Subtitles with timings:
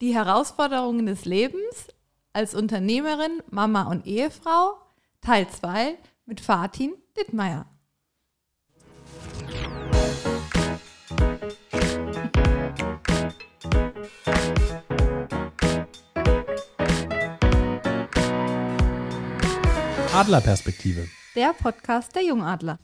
[0.00, 1.88] Die Herausforderungen des Lebens
[2.32, 4.74] als Unternehmerin, Mama und Ehefrau,
[5.20, 7.66] Teil 2 mit Fatin Dittmeier.
[20.14, 21.08] Adlerperspektive.
[21.34, 22.78] Der Podcast der Jungadler.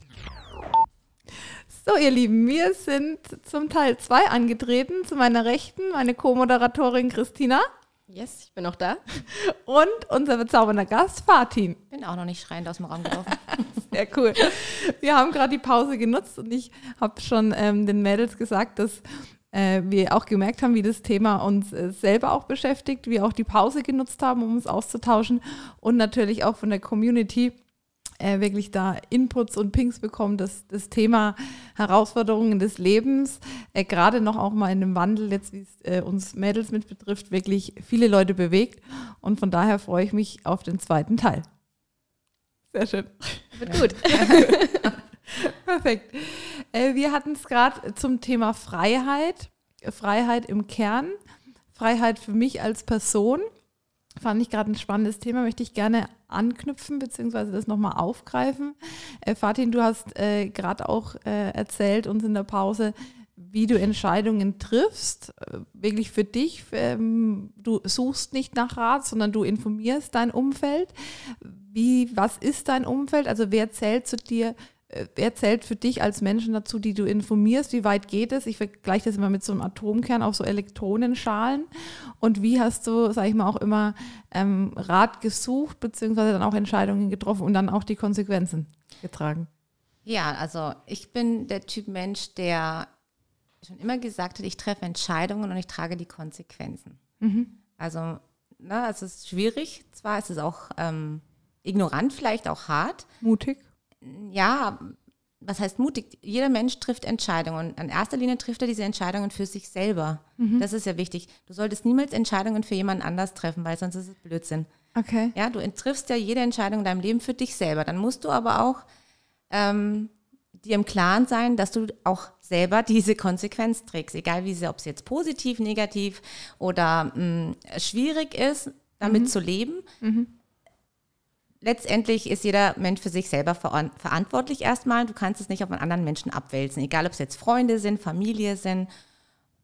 [1.87, 5.05] So, ihr Lieben, wir sind zum Teil 2 angetreten.
[5.05, 7.61] Zu meiner Rechten meine Co-Moderatorin Christina.
[8.07, 8.97] Yes, ich bin auch da.
[9.65, 11.75] Und unser bezaubernder Gast Fatin.
[11.91, 13.31] Bin auch noch nicht schreiend aus dem Raum gelaufen.
[13.93, 14.33] Sehr cool.
[14.99, 19.03] Wir haben gerade die Pause genutzt und ich habe schon ähm, den Mädels gesagt, dass
[19.51, 23.33] äh, wir auch gemerkt haben, wie das Thema uns äh, selber auch beschäftigt, wir auch
[23.33, 25.39] die Pause genutzt haben, um uns auszutauschen
[25.81, 27.53] und natürlich auch von der Community
[28.19, 31.35] äh, wirklich da Inputs und Pings bekommen, dass das Thema
[31.75, 33.39] Herausforderungen des Lebens,
[33.73, 36.87] äh, gerade noch auch mal in dem Wandel, jetzt wie es äh, uns Mädels mit
[36.87, 38.81] betrifft, wirklich viele Leute bewegt.
[39.21, 41.43] Und von daher freue ich mich auf den zweiten Teil.
[42.73, 43.05] Sehr schön.
[43.59, 43.95] Wird gut.
[45.65, 46.13] Perfekt.
[46.71, 49.49] Äh, wir hatten es gerade zum Thema Freiheit.
[49.91, 51.09] Freiheit im Kern.
[51.73, 53.41] Freiheit für mich als Person.
[54.21, 57.51] Fand ich gerade ein spannendes Thema, möchte ich gerne anknüpfen bzw.
[57.51, 58.75] das nochmal aufgreifen.
[59.21, 62.93] Äh, Fatin, du hast äh, gerade auch äh, erzählt uns in der Pause,
[63.35, 66.63] wie du Entscheidungen triffst, äh, wirklich für dich.
[66.71, 70.89] Ähm, du suchst nicht nach Rat, sondern du informierst dein Umfeld.
[71.41, 73.27] Wie, was ist dein Umfeld?
[73.27, 74.55] Also wer zählt zu dir?
[74.87, 77.73] Äh, Wer zählt für dich als Menschen dazu, die du informierst?
[77.73, 78.45] Wie weit geht es?
[78.45, 81.65] Ich vergleiche das immer mit so einem Atomkern auf so Elektronenschalen.
[82.19, 83.95] Und wie hast du, sage ich mal, auch immer
[84.31, 88.67] ähm, Rat gesucht, beziehungsweise dann auch Entscheidungen getroffen und dann auch die Konsequenzen
[89.01, 89.47] getragen?
[90.03, 92.87] Ja, also ich bin der Typ Mensch, der
[93.65, 96.99] schon immer gesagt hat, ich treffe Entscheidungen und ich trage die Konsequenzen.
[97.77, 98.19] Also,
[98.59, 101.21] na, es ist schwierig, zwar ist es auch ähm,
[101.63, 103.07] ignorant, vielleicht auch hart.
[103.21, 103.64] Mutig?
[104.31, 104.79] Ja,
[105.39, 106.17] was heißt mutig?
[106.21, 107.69] Jeder Mensch trifft Entscheidungen.
[107.71, 110.21] Und in erster Linie trifft er diese Entscheidungen für sich selber.
[110.59, 111.27] Das ist ja wichtig.
[111.45, 114.65] Du solltest niemals Entscheidungen für jemanden anders treffen, weil sonst ist es Blödsinn.
[114.97, 115.31] Okay.
[115.35, 117.83] Ja, du triffst ja jede Entscheidung in deinem Leben für dich selber.
[117.83, 118.85] Dann musst du aber auch
[119.51, 120.09] ähm,
[120.53, 124.77] dir im Klaren sein, dass du auch selber diese Konsequenz trägst, egal wie sie, ob
[124.77, 126.21] es jetzt positiv, negativ
[126.57, 129.83] oder mh, schwierig ist, damit zu leben.
[131.65, 135.07] Letztendlich ist jeder Mensch für sich selber veran- verantwortlich erstmal.
[135.07, 137.99] Du kannst es nicht auf einen anderen Menschen abwälzen, egal ob es jetzt Freunde sind,
[137.99, 138.87] Familie sind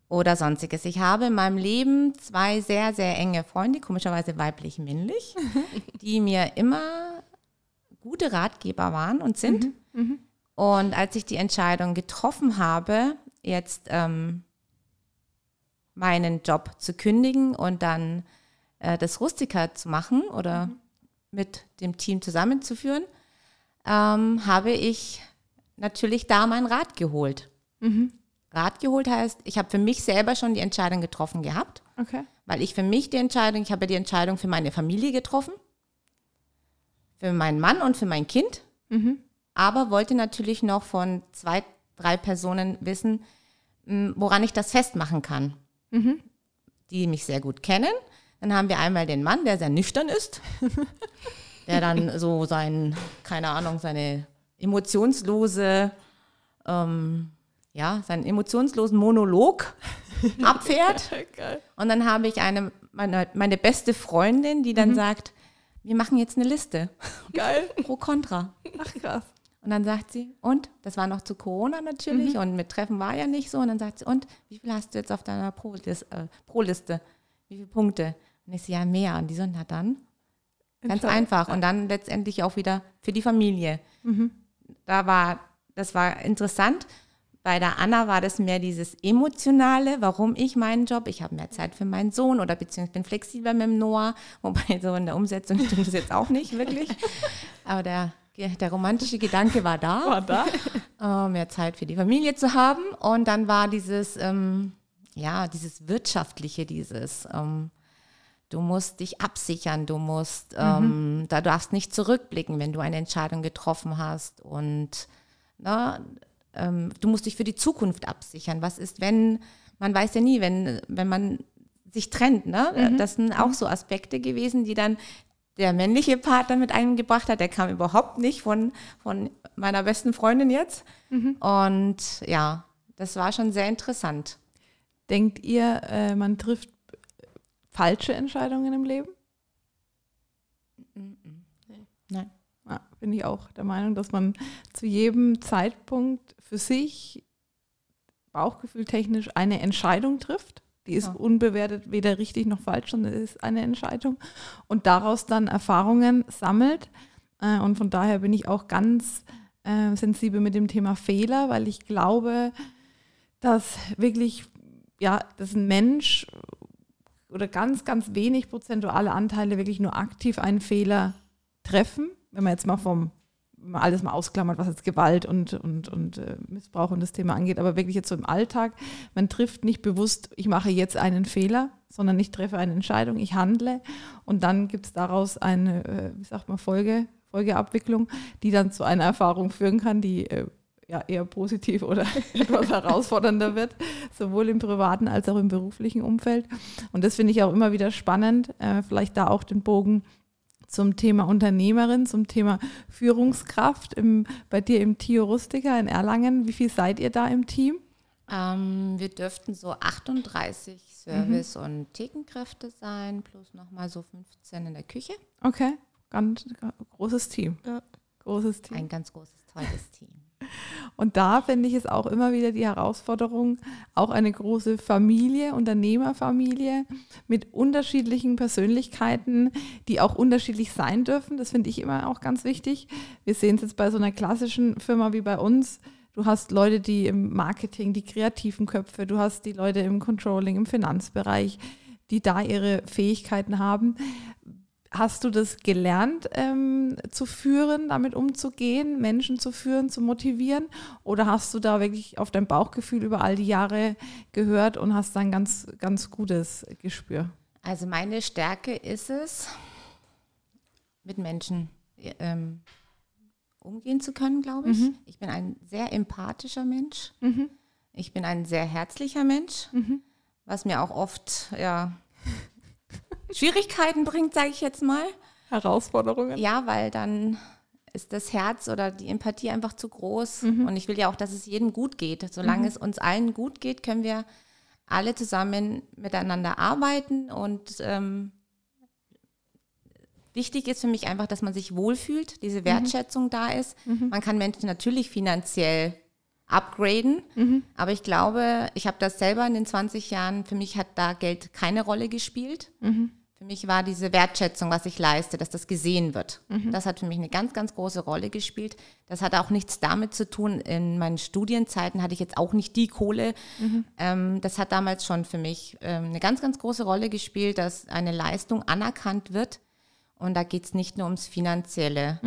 [0.10, 0.84] oder sonstiges.
[0.86, 5.36] Ich habe in meinem Leben zwei sehr, sehr enge Freunde, komischerweise weiblich-männlich,
[6.02, 7.22] die mir immer
[8.02, 9.68] gute Ratgeber waren und sind.
[10.56, 14.44] Und als ich die Entscheidung getroffen habe, jetzt ähm,
[15.94, 18.24] meinen Job zu kündigen und dann
[18.80, 20.70] äh, das Rustika zu machen oder
[21.32, 23.04] mit dem Team zusammenzuführen,
[23.86, 25.22] ähm, habe ich
[25.78, 27.50] natürlich da meinen Rat geholt.
[28.54, 32.26] Rat geholt heißt, ich habe für mich selber schon die Entscheidung getroffen gehabt, Okay.
[32.46, 35.54] weil ich für mich die Entscheidung, ich habe die Entscheidung für meine Familie getroffen,
[37.18, 38.62] für meinen Mann und für mein Kind,
[39.54, 41.64] aber wollte natürlich noch von zwei,
[41.96, 43.24] drei Personen wissen,
[43.86, 45.56] woran ich das festmachen kann,
[46.92, 47.92] die mich sehr gut kennen.
[48.42, 50.42] Dann haben wir einmal den Mann, der sehr nüchtern ist,
[51.68, 54.26] der dann so sein, keine Ahnung, seine
[54.58, 55.92] emotionslose,
[56.66, 57.32] ähm,
[57.74, 59.74] ja, seinen emotionslosen Monolog
[60.44, 61.12] abfährt.
[61.76, 65.34] Und dann habe ich eine, meine, meine beste Freundin, die dann sagt,
[65.84, 66.90] wir machen jetzt eine Liste.
[67.34, 67.70] Geil.
[67.84, 68.54] Pro Contra.
[68.80, 69.24] Ach krass.
[69.62, 70.70] Und dann sagt sie, und?
[70.82, 73.60] Das war noch zu Corona natürlich und mit Treffen war ja nicht so.
[73.60, 74.26] Und dann sagt sie, und?
[74.50, 76.06] Wie viel hast du jetzt auf deiner Pro-Liste?
[76.10, 77.02] Äh, Pro-Liste?
[77.48, 78.16] Wie viele Punkte?
[78.52, 79.16] Und ich so, ja, mehr.
[79.16, 79.96] Und die so, na dann.
[80.82, 81.48] Ganz einfach.
[81.48, 83.80] Und dann letztendlich auch wieder für die Familie.
[84.86, 85.40] Da war,
[85.74, 86.86] das war interessant.
[87.44, 91.50] Bei der Anna war das mehr dieses Emotionale, warum ich meinen Job, ich habe mehr
[91.50, 95.16] Zeit für meinen Sohn oder beziehungsweise bin flexibler mit dem Noah, wobei so in der
[95.16, 96.90] Umsetzung stimmt das jetzt auch nicht wirklich.
[97.64, 100.46] Aber der, der romantische Gedanke war da War da?
[101.26, 102.84] äh, mehr Zeit für die Familie zu haben.
[103.00, 104.74] Und dann war dieses, ähm,
[105.16, 107.72] ja, dieses Wirtschaftliche, dieses, ähm,
[108.52, 113.42] du musst dich absichern, du musst, ähm, da darfst nicht zurückblicken, wenn du eine Entscheidung
[113.42, 114.42] getroffen hast.
[114.42, 115.08] Und
[115.58, 116.02] na,
[116.54, 118.62] ähm, du musst dich für die Zukunft absichern.
[118.62, 119.40] Was ist, wenn,
[119.80, 121.40] man weiß ja nie, wenn, wenn man
[121.92, 122.72] sich trennt, ne?
[122.98, 124.98] Das sind auch so Aspekte gewesen, die dann
[125.58, 127.40] der männliche Partner mit eingebracht hat.
[127.40, 128.72] Der kam überhaupt nicht von,
[129.02, 130.84] von meiner besten Freundin jetzt.
[131.40, 132.66] Und ja,
[132.96, 134.38] das war schon sehr interessant.
[135.10, 136.70] Denkt ihr, äh, man trifft
[137.72, 139.10] falsche Entscheidungen im Leben?
[142.10, 142.30] Nein.
[142.70, 144.34] Ja, bin ich auch der Meinung, dass man
[144.74, 147.24] zu jedem Zeitpunkt für sich
[148.34, 150.62] bauchgefühltechnisch eine Entscheidung trifft.
[150.88, 151.14] Die ist Ja.
[151.14, 154.18] unbewertet, weder richtig noch falsch, sondern es ist eine Entscheidung.
[154.68, 156.90] Und daraus dann Erfahrungen sammelt.
[157.40, 159.24] Äh, und von daher bin ich auch ganz
[159.64, 162.52] äh, sensibel mit dem Thema Fehler, weil ich glaube,
[163.42, 164.46] dass wirklich,
[165.00, 166.26] ja, dass ein Mensch
[167.32, 171.16] oder ganz, ganz wenig prozentuale Anteile wirklich nur aktiv einen Fehler
[171.64, 172.12] treffen.
[172.32, 173.12] Wenn man jetzt mal vom
[173.62, 177.12] wenn man alles mal ausklammert, was jetzt Gewalt und, und, und äh, Missbrauch und das
[177.12, 178.74] Thema angeht, aber wirklich jetzt so im Alltag,
[179.14, 183.34] man trifft nicht bewusst, ich mache jetzt einen Fehler, sondern ich treffe eine Entscheidung, ich
[183.34, 183.82] handle
[184.26, 188.08] und dann gibt es daraus eine, äh, wie sagt man, Folge, Folgeabwicklung,
[188.44, 190.48] die dann zu einer Erfahrung führen kann, die äh,
[190.92, 193.76] ja eher positiv oder etwas herausfordernder wird,
[194.18, 196.46] sowohl im privaten als auch im beruflichen Umfeld.
[196.92, 200.04] Und das finde ich auch immer wieder spannend, äh, vielleicht da auch den Bogen
[200.68, 202.60] zum Thema Unternehmerin, zum Thema
[202.90, 206.48] Führungskraft im, bei dir im Tio Rustica in Erlangen.
[206.48, 207.80] Wie viel seid ihr da im Team?
[208.30, 214.84] Ähm, wir dürften so 38 Service- und Thekenkräfte sein, plus nochmal so 15 in der
[214.84, 215.14] Küche.
[215.42, 215.74] Okay,
[216.10, 216.46] ganz
[216.92, 217.58] großes Team.
[217.66, 217.82] Ja.
[218.24, 218.78] Großes Team.
[218.78, 220.21] Ein ganz großes, tolles Team.
[220.96, 223.58] Und da finde ich es auch immer wieder die Herausforderung,
[223.96, 226.86] auch eine große Familie, Unternehmerfamilie
[227.28, 229.52] mit unterschiedlichen Persönlichkeiten,
[229.88, 231.38] die auch unterschiedlich sein dürfen.
[231.38, 232.88] Das finde ich immer auch ganz wichtig.
[233.24, 235.80] Wir sehen es jetzt bei so einer klassischen Firma wie bei uns.
[236.14, 240.58] Du hast Leute, die im Marketing, die kreativen Köpfe, du hast die Leute im Controlling,
[240.58, 241.58] im Finanzbereich,
[242.10, 243.96] die da ihre Fähigkeiten haben.
[244.94, 250.68] Hast du das gelernt ähm, zu führen, damit umzugehen, Menschen zu führen, zu motivieren?
[251.04, 253.96] Oder hast du da wirklich auf dein Bauchgefühl über all die Jahre
[254.34, 257.30] gehört und hast dann ganz, ganz gutes Gespür?
[257.62, 259.48] Also meine Stärke ist es,
[261.06, 261.70] mit Menschen
[262.20, 262.60] ähm,
[263.60, 264.80] umgehen zu können, glaube ich.
[264.80, 264.98] Mhm.
[265.06, 267.14] Ich bin ein sehr empathischer Mensch.
[267.22, 267.50] Mhm.
[267.94, 270.02] Ich bin ein sehr herzlicher Mensch, Mhm.
[270.46, 271.94] was mir auch oft ja,
[273.34, 275.04] Schwierigkeiten bringt, sage ich jetzt mal.
[275.50, 276.38] Herausforderungen?
[276.38, 277.38] Ja, weil dann
[277.94, 280.44] ist das Herz oder die Empathie einfach zu groß.
[280.44, 280.68] Mhm.
[280.68, 282.34] Und ich will ja auch, dass es jedem gut geht.
[282.34, 284.26] Solange es uns allen gut geht, können wir
[284.86, 287.32] alle zusammen miteinander arbeiten.
[287.32, 288.32] Und ähm,
[290.34, 293.76] wichtig ist für mich einfach, dass man sich wohlfühlt, diese Wertschätzung da ist.
[294.10, 295.94] Man kann Menschen natürlich finanziell
[296.48, 297.24] upgraden,
[297.78, 301.14] aber ich glaube, ich habe das selber in den 20 Jahren, für mich hat da
[301.14, 302.72] Geld keine Rolle gespielt.
[303.42, 306.42] Für mich war diese Wertschätzung, was ich leiste, dass das gesehen wird.
[306.72, 308.76] Das hat für mich eine ganz, ganz große Rolle gespielt.
[309.08, 310.60] Das hat auch nichts damit zu tun.
[310.60, 313.34] In meinen Studienzeiten hatte ich jetzt auch nicht die Kohle.
[313.98, 317.88] Ähm, das hat damals schon für mich ähm, eine ganz, ganz große Rolle gespielt, dass
[317.88, 319.60] eine Leistung anerkannt wird.
[320.20, 322.20] Und da geht es nicht nur ums Finanzielle.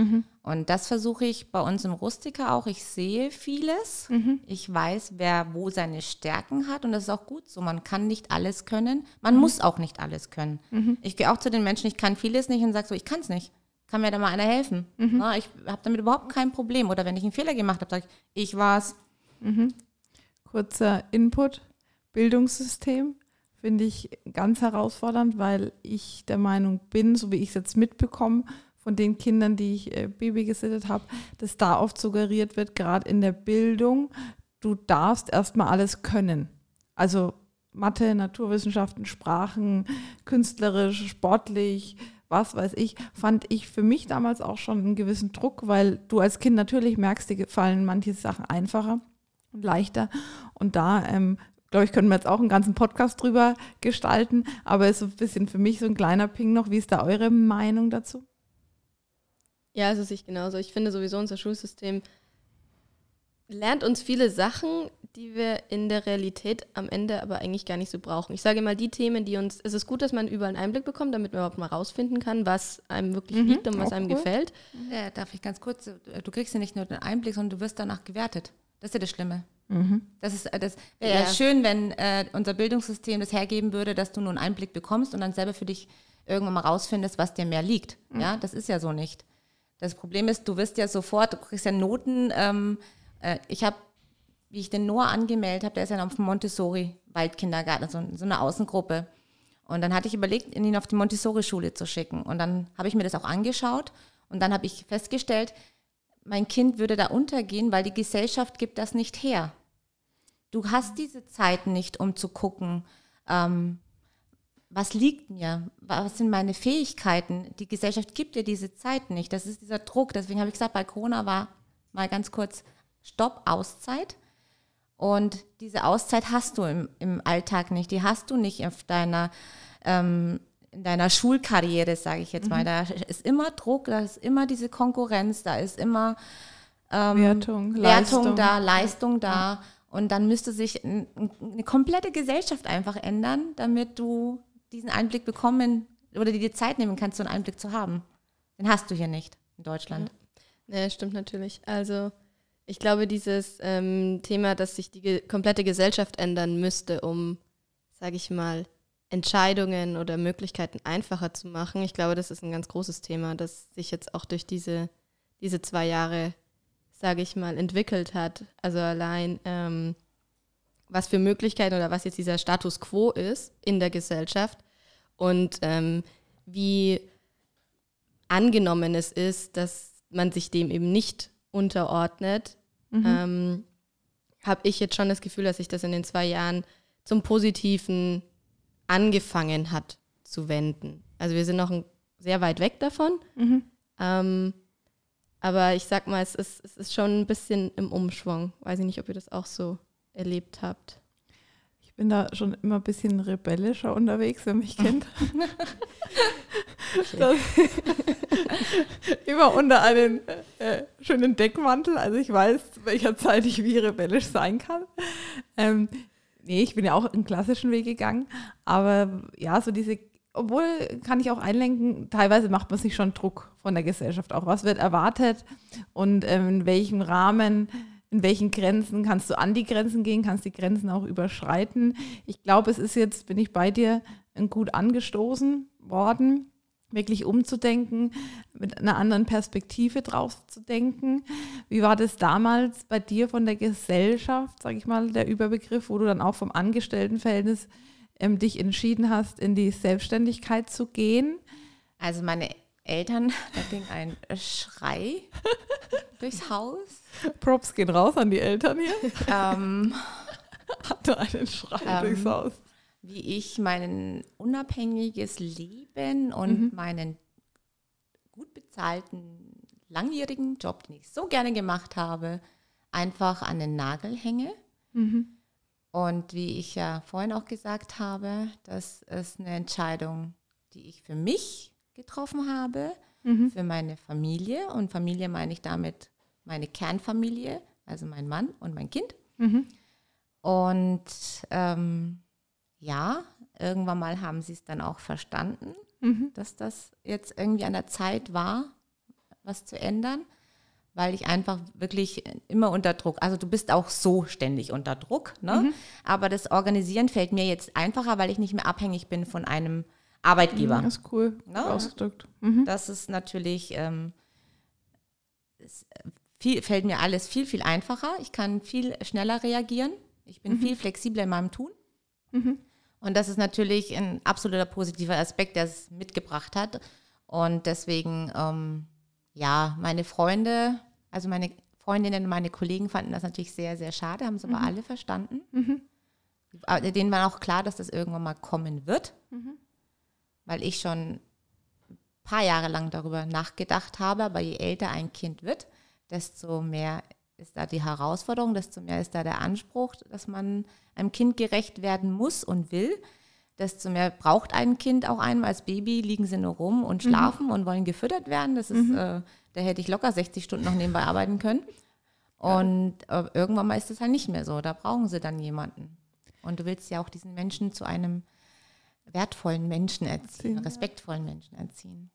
[0.45, 2.67] Und das versuche ich bei uns im Rustika auch.
[2.67, 4.09] Ich sehe vieles.
[4.47, 6.85] Ich weiß, wer wo seine Stärken hat.
[6.85, 7.63] Und das ist auch gut so.
[7.63, 9.07] Man kann nicht alles können.
[9.23, 10.61] Man muss auch nicht alles können.
[11.01, 13.21] Ich gehe auch zu den Menschen, ich kann vieles nicht und sage so, ich kann
[13.21, 13.53] es nicht.
[13.87, 14.87] Kann mir da mal einer helfen?
[14.99, 16.91] Na, ich habe damit überhaupt kein Problem.
[16.91, 18.05] Oder wenn ich einen Fehler gemacht habe, sage
[18.35, 18.97] ich, ich war's.
[20.45, 21.63] Kurzer Input.
[22.13, 23.17] Bildungssystem
[23.63, 28.45] finde ich ganz herausfordernd, weil ich der Meinung bin, so wie ich es jetzt mitbekomme,
[28.85, 31.05] von den Kindern, die ich äh, Baby gesittet habe,
[31.39, 34.11] dass da oft suggeriert wird, gerade in der Bildung,
[34.61, 36.51] du darfst erstmal alles können.
[36.95, 37.33] Also
[37.73, 39.87] Mathe, Naturwissenschaften, Sprachen,
[40.25, 41.97] künstlerisch, sportlich,
[42.29, 46.21] was weiß ich, fand ich für mich damals auch schon einen gewissen Druck, weil du
[46.21, 49.01] als Kind natürlich merkst, dir gefallen manche Sachen einfacher
[49.53, 50.09] und leichter.
[50.53, 51.39] Und da, ähm,
[51.71, 55.13] glaube ich, können wir jetzt auch einen ganzen Podcast drüber gestalten, aber ist so ein
[55.13, 56.71] bisschen für mich so ein kleiner Ping noch.
[56.71, 58.25] Wie ist da eure Meinung dazu?
[59.75, 60.57] Ja, es ist sich genauso.
[60.57, 62.03] Ich finde sowieso, unser Schulsystem
[63.49, 67.91] lernt uns viele Sachen, die wir in der Realität am Ende aber eigentlich gar nicht
[67.91, 68.33] so brauchen.
[68.35, 70.85] Ich sage mal, die Themen, die uns, es ist gut, dass man überall einen Einblick
[70.85, 74.07] bekommt, damit man überhaupt mal rausfinden kann, was einem wirklich Mhm, liegt und was einem
[74.07, 74.17] cool.
[74.17, 74.53] gefällt.
[74.91, 77.79] Ja, darf ich ganz kurz, du kriegst ja nicht nur den Einblick, sondern du wirst
[77.79, 78.53] danach gewertet.
[78.81, 79.45] Das ist ja das Schlimme.
[80.21, 81.21] Das ist, äh, das wäre ja.
[81.23, 81.27] Ja.
[81.27, 85.21] schön, wenn äh, unser Bildungssystem das hergeben würde, dass du nur einen Einblick bekommst und
[85.21, 85.89] dann selber für dich
[86.27, 87.97] irgendwann mal rausfindest, was dir mehr liegt.
[88.17, 89.25] Ja, das ist ja so nicht.
[89.79, 92.33] Das Problem ist, du wirst ja sofort, du kriegst ja Noten.
[92.35, 92.79] Ähm,
[93.21, 93.77] äh, ich habe,
[94.51, 98.41] wie ich den Noah angemeldet habe, der ist ja auf dem Montessori-Waldkindergarten, so, so eine
[98.41, 99.07] Außengruppe.
[99.67, 102.23] Und dann hatte ich überlegt, ihn auf die Montessori-Schule zu schicken.
[102.23, 103.93] Und dann habe ich mir das auch angeschaut
[104.29, 105.55] und dann habe ich festgestellt,
[106.25, 109.53] mein Kind würde da untergehen, weil die Gesellschaft gibt das nicht her.
[110.51, 112.85] Du hast diese Zeit nicht, um zu gucken,
[113.29, 113.79] ähm,
[114.75, 115.71] was liegt mir?
[115.81, 117.55] Was sind meine Fähigkeiten?
[117.61, 119.33] Die Gesellschaft gibt dir diese Zeit nicht.
[119.33, 120.13] Das ist dieser Druck.
[120.13, 121.49] Deswegen habe ich gesagt, bei Corona war
[121.93, 122.65] mal ganz kurz
[123.01, 124.17] Stopp, Auszeit.
[124.97, 127.93] Und diese Auszeit hast du im, im Alltag nicht.
[127.93, 129.31] Die hast du nicht auf deiner,
[129.85, 130.41] ähm,
[130.73, 132.63] in deiner Schulkarriere, sage ich jetzt mal.
[132.63, 132.65] Mhm.
[132.65, 136.17] Da ist immer Druck, da ist immer diese Konkurrenz, da ist immer
[136.91, 138.37] ähm, Wertung, Wertung Leistung.
[138.37, 139.63] da, Leistung da.
[139.89, 141.07] Und dann müsste sich ein,
[141.41, 144.43] eine komplette Gesellschaft einfach ändern, damit du
[144.75, 148.03] diesen Einblick bekommen oder dir die Zeit nehmen kannst, so einen Einblick zu haben.
[148.59, 150.11] Den hast du hier nicht in Deutschland.
[150.67, 151.61] Nee, stimmt natürlich.
[151.67, 152.11] Also
[152.67, 157.39] ich glaube, dieses ähm, Thema, dass sich die ge komplette Gesellschaft ändern müsste, um,
[157.93, 158.67] sage ich mal,
[159.11, 163.73] Entscheidungen oder Möglichkeiten einfacher zu machen, ich glaube, das ist ein ganz großes Thema, das
[163.75, 164.89] sich jetzt auch durch diese,
[165.41, 166.33] diese zwei Jahre,
[166.93, 168.45] sage ich mal, entwickelt hat.
[168.63, 169.95] Also allein, ähm,
[170.89, 174.64] was für Möglichkeiten oder was jetzt dieser Status quo ist in der Gesellschaft
[175.17, 176.03] und ähm,
[176.47, 177.01] wie
[178.29, 182.57] angenommen es ist, dass man sich dem eben nicht unterordnet,
[182.91, 183.05] Mhm.
[183.07, 183.65] ähm,
[184.43, 186.65] habe ich jetzt schon das Gefühl, dass sich das in den zwei Jahren
[187.05, 188.23] zum Positiven
[188.87, 191.03] angefangen hat zu wenden.
[191.19, 191.85] Also wir sind noch ein,
[192.19, 193.65] sehr weit weg davon, Mhm.
[193.99, 194.55] ähm,
[195.41, 198.53] aber ich sag mal, es ist, es ist schon ein bisschen im Umschwung.
[198.61, 199.79] Weiß ich nicht, ob ihr das auch so
[200.13, 201.01] erlebt habt.
[201.95, 205.07] Ich bin da schon immer ein bisschen rebellischer unterwegs, wer mich kennt.
[207.17, 207.37] das,
[209.27, 210.19] immer unter einen
[210.59, 211.97] äh, schönen Deckmantel.
[211.97, 214.83] Also ich weiß, zu welcher Zeit ich wie rebellisch sein kann.
[215.57, 215.89] Ähm,
[216.43, 218.27] nee, ich bin ja auch einen klassischen Weg gegangen.
[218.65, 220.01] Aber ja, so diese,
[220.33, 220.65] obwohl
[221.07, 224.47] kann ich auch einlenken, teilweise macht man sich schon Druck von der Gesellschaft auch.
[224.47, 225.45] Was wird erwartet
[225.93, 227.69] und ähm, in welchem Rahmen
[228.15, 231.97] in welchen Grenzen kannst du an die Grenzen gehen, kannst die Grenzen auch überschreiten.
[232.27, 234.03] Ich glaube, es ist jetzt, bin ich bei dir,
[234.51, 236.53] gut angestoßen worden,
[236.93, 238.13] wirklich umzudenken,
[238.53, 241.25] mit einer anderen Perspektive drauf zu denken.
[241.69, 245.99] Wie war das damals bei dir von der Gesellschaft, sage ich mal, der Überbegriff, wo
[245.99, 247.67] du dann auch vom Angestelltenverhältnis
[248.21, 251.41] ähm, dich entschieden hast, in die Selbstständigkeit zu gehen?
[251.99, 252.49] Also meine
[252.85, 255.23] Eltern, da ging ein Schrei
[256.21, 257.03] durchs Haus.
[257.41, 258.95] Props gehen raus an die Eltern hier.
[259.29, 259.95] Ähm,
[260.89, 262.53] Hatte einen Schrei Ähm, durchs Haus.
[263.03, 266.71] wie ich mein unabhängiges Leben und Mhm.
[266.75, 267.19] meinen
[268.33, 272.41] gut bezahlten, langjährigen Job, den ich so gerne gemacht habe,
[272.91, 274.53] einfach an den Nagel hänge.
[274.93, 275.39] Mhm.
[275.91, 280.35] Und wie ich ja vorhin auch gesagt habe, das ist eine Entscheidung,
[280.73, 283.51] die ich für mich getroffen habe, Mhm.
[283.51, 284.69] für meine Familie.
[284.69, 286.11] Und Familie meine ich damit
[286.45, 289.15] meine Kernfamilie, also mein Mann und mein Kind.
[289.39, 289.67] Mhm.
[290.43, 291.03] Und
[291.51, 292.19] ähm,
[292.81, 293.25] ja,
[293.59, 296.33] irgendwann mal haben sie es dann auch verstanden, Mhm.
[296.35, 298.67] dass das jetzt irgendwie an der Zeit war,
[299.43, 300.27] was zu ändern,
[300.93, 305.33] weil ich einfach wirklich immer unter Druck, also du bist auch so ständig unter Druck,
[305.41, 305.73] ne?
[306.05, 309.87] aber das Organisieren fällt mir jetzt einfacher, weil ich nicht mehr abhängig bin von einem
[310.25, 310.81] Arbeitgeber.
[310.83, 311.65] Das ist cool Ne?
[311.65, 312.27] ausgedrückt.
[312.41, 312.65] Mhm.
[312.65, 314.13] Das ist natürlich, ähm,
[315.59, 315.87] es
[316.41, 318.15] viel, fällt mir alles viel, viel einfacher.
[318.21, 319.93] Ich kann viel schneller reagieren.
[320.25, 321.71] Ich bin viel flexibler in meinem Tun.
[322.33, 322.59] Mhm.
[323.01, 326.81] Und das ist natürlich ein absoluter positiver Aspekt, der es mitgebracht hat.
[327.27, 328.87] Und deswegen, ähm,
[329.35, 334.25] ja, meine Freunde, also meine Freundinnen und meine Kollegen fanden das natürlich sehr, sehr schade,
[334.25, 335.43] haben es aber alle verstanden.
[335.53, 335.83] Mhm.
[336.95, 339.59] Denen war auch klar, dass das irgendwann mal kommen wird, Mhm.
[340.45, 341.21] Weil ich schon
[341.91, 344.25] ein paar Jahre lang darüber nachgedacht habe.
[344.25, 345.67] Aber je älter ein Kind wird,
[346.11, 347.03] desto mehr
[347.37, 351.83] ist da die Herausforderung, desto mehr ist da der Anspruch, dass man einem Kind gerecht
[351.83, 352.95] werden muss und will.
[353.59, 357.51] Desto mehr braucht ein Kind auch einmal als Baby, liegen sie nur rum und schlafen
[357.51, 358.57] und wollen gefüttert werden.
[358.57, 359.23] Das ist, äh,
[359.53, 361.63] da hätte ich locker 60 Stunden noch nebenbei arbeiten können.
[362.37, 364.61] Und äh, irgendwann mal ist es halt nicht mehr so.
[364.61, 365.97] Da brauchen sie dann jemanden.
[366.43, 368.23] Und du willst ja auch diesen Menschen zu einem
[369.15, 372.11] wertvollen Menschen erziehen, respektvollen Menschen erziehen.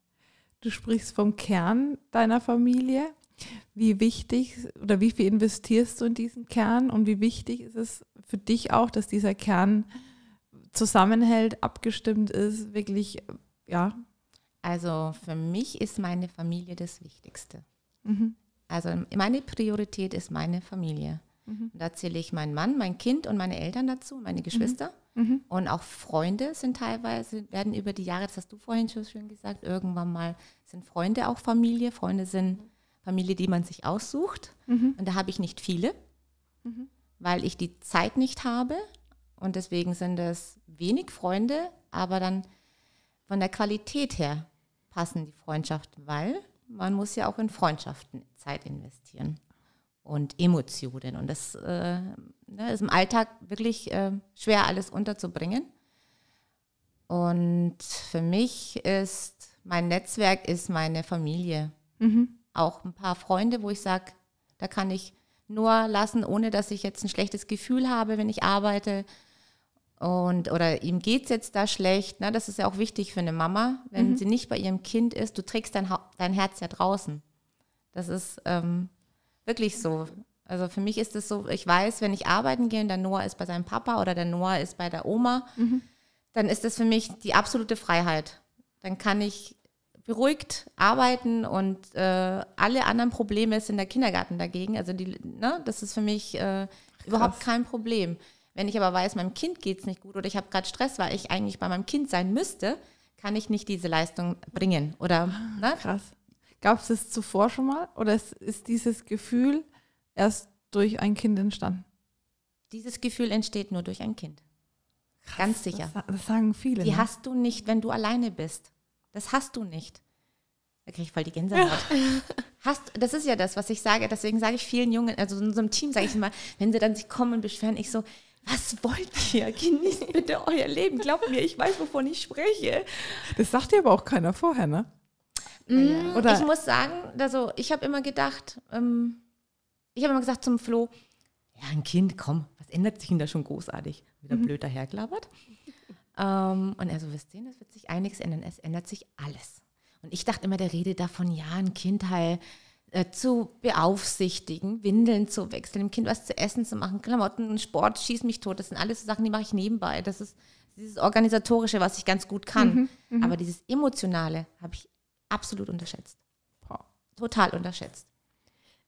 [0.61, 3.09] Du sprichst vom Kern deiner Familie.
[3.73, 8.05] Wie wichtig oder wie viel investierst du in diesen Kern und wie wichtig ist es
[8.25, 9.85] für dich auch, dass dieser Kern
[10.73, 13.23] zusammenhält, abgestimmt ist, wirklich,
[13.65, 13.97] ja.
[14.61, 17.63] Also für mich ist meine Familie das Wichtigste.
[18.03, 18.35] Mhm.
[18.67, 21.21] Also meine Priorität ist meine Familie.
[21.49, 21.71] Mhm.
[21.73, 24.93] Und da zähle ich meinen Mann, mein Kind und meine Eltern dazu, meine Geschwister.
[25.15, 25.41] Mhm.
[25.47, 29.27] Und auch Freunde sind teilweise, werden über die Jahre, das hast du vorhin schon schön
[29.27, 31.91] gesagt, irgendwann mal sind Freunde auch Familie.
[31.91, 32.59] Freunde sind
[33.01, 34.53] Familie, die man sich aussucht.
[34.67, 34.95] Mhm.
[34.97, 35.93] Und da habe ich nicht viele,
[36.63, 36.89] Mhm.
[37.19, 38.75] weil ich die Zeit nicht habe
[39.41, 42.43] Und deswegen sind es wenig Freunde, aber dann
[43.25, 44.49] von der Qualität her
[44.89, 49.39] passen die Freundschaften, weil man muss ja auch in Freundschaften Zeit investieren
[50.09, 51.15] und Emotionen.
[51.15, 52.01] Und das äh,
[52.47, 55.63] ne, ist im Alltag wirklich äh, schwer, alles unterzubringen.
[57.07, 61.71] Und für mich ist mein Netzwerk ist meine Familie.
[61.99, 62.39] Mhm.
[62.53, 64.11] Auch ein paar Freunde, wo ich sage,
[64.57, 65.13] da kann ich
[65.47, 69.05] nur lassen, ohne dass ich jetzt ein schlechtes Gefühl habe, wenn ich arbeite.
[69.99, 72.19] Und, oder ihm geht es jetzt da schlecht.
[72.19, 72.31] Ne?
[72.31, 74.17] Das ist ja auch wichtig für eine Mama, wenn Mhm.
[74.17, 75.37] sie nicht bei ihrem Kind ist.
[75.37, 77.21] Du trägst dein, dein Herz ja draußen.
[77.91, 78.89] Das ist ähm,
[79.49, 80.07] wirklich so.
[80.45, 83.23] Also für mich ist es so, ich weiß, wenn ich arbeiten gehe und der Noah
[83.23, 85.45] ist bei seinem Papa oder der Noah ist bei der Oma,
[86.33, 88.39] dann ist das für mich die absolute Freiheit.
[88.81, 89.55] Dann kann ich
[90.05, 94.77] beruhigt arbeiten und äh, alle anderen Probleme sind der Kindergarten dagegen.
[94.77, 96.67] Also die, ne, das ist für mich äh,
[97.05, 98.17] überhaupt kein Problem.
[98.55, 100.97] Wenn ich aber weiß, meinem Kind geht es nicht gut oder ich habe gerade Stress,
[100.97, 102.77] weil ich eigentlich bei meinem Kind sein müsste,
[103.17, 104.95] kann ich nicht diese Leistung bringen.
[104.99, 105.27] Oder
[105.59, 105.73] ne?
[105.79, 106.01] Krass.
[106.61, 107.89] Gab es das zuvor schon mal?
[107.95, 109.63] Oder ist, ist dieses Gefühl
[110.15, 111.85] erst durch ein Kind entstanden?
[112.71, 114.41] dieses Gefühl entsteht nur durch ein Kind.
[115.37, 115.91] Ganz sicher.
[115.93, 116.83] Das, das sagen viele.
[116.83, 116.97] Die ne?
[116.97, 118.71] hast du nicht, wenn du alleine bist.
[119.11, 120.01] Das hast du nicht.
[120.85, 121.69] Da kriege ich voll die Gänsehaut.
[122.61, 124.09] Hast, das ist ja das, was ich sage.
[124.09, 126.93] Deswegen sage ich vielen Jungen, also in unserem Team sage ich immer, wenn sie dann
[126.93, 128.03] sich kommen und beschweren, ich so,
[128.43, 129.49] was wollt ihr?
[129.51, 130.97] Genießt bitte euer Leben.
[130.97, 132.83] Glaubt mir, ich weiß, wovon ich spreche.
[133.37, 134.91] Das sagt dir aber auch keiner vorher, ne?
[135.69, 139.21] Mm, Oder- ich muss sagen, also ich habe immer gedacht, ähm,
[139.93, 140.89] ich habe immer gesagt zum Flo,
[141.55, 144.03] ja, ein Kind, komm, was ändert sich denn da schon großartig?
[144.21, 145.27] Wieder blöd dahergelabert.
[146.17, 148.43] Ähm, und er so, wisst ihr, es wird sich einiges ändern.
[148.43, 149.61] Es ändert sich alles.
[150.01, 152.39] Und ich dachte immer, der redet davon, ja, ein Kind halt
[152.91, 157.99] äh, zu beaufsichtigen, Windeln zu wechseln, dem Kind was zu essen zu machen, Klamotten, Sport,
[157.99, 158.59] schieß mich tot.
[158.59, 160.01] Das sind alles so Sachen, die mache ich nebenbei.
[160.01, 160.35] Das ist
[160.75, 162.89] dieses Organisatorische, was ich ganz gut kann.
[163.21, 164.89] Aber dieses Emotionale habe ich
[165.29, 166.17] absolut unterschätzt.
[166.67, 166.85] Boah.
[167.15, 168.07] Total unterschätzt.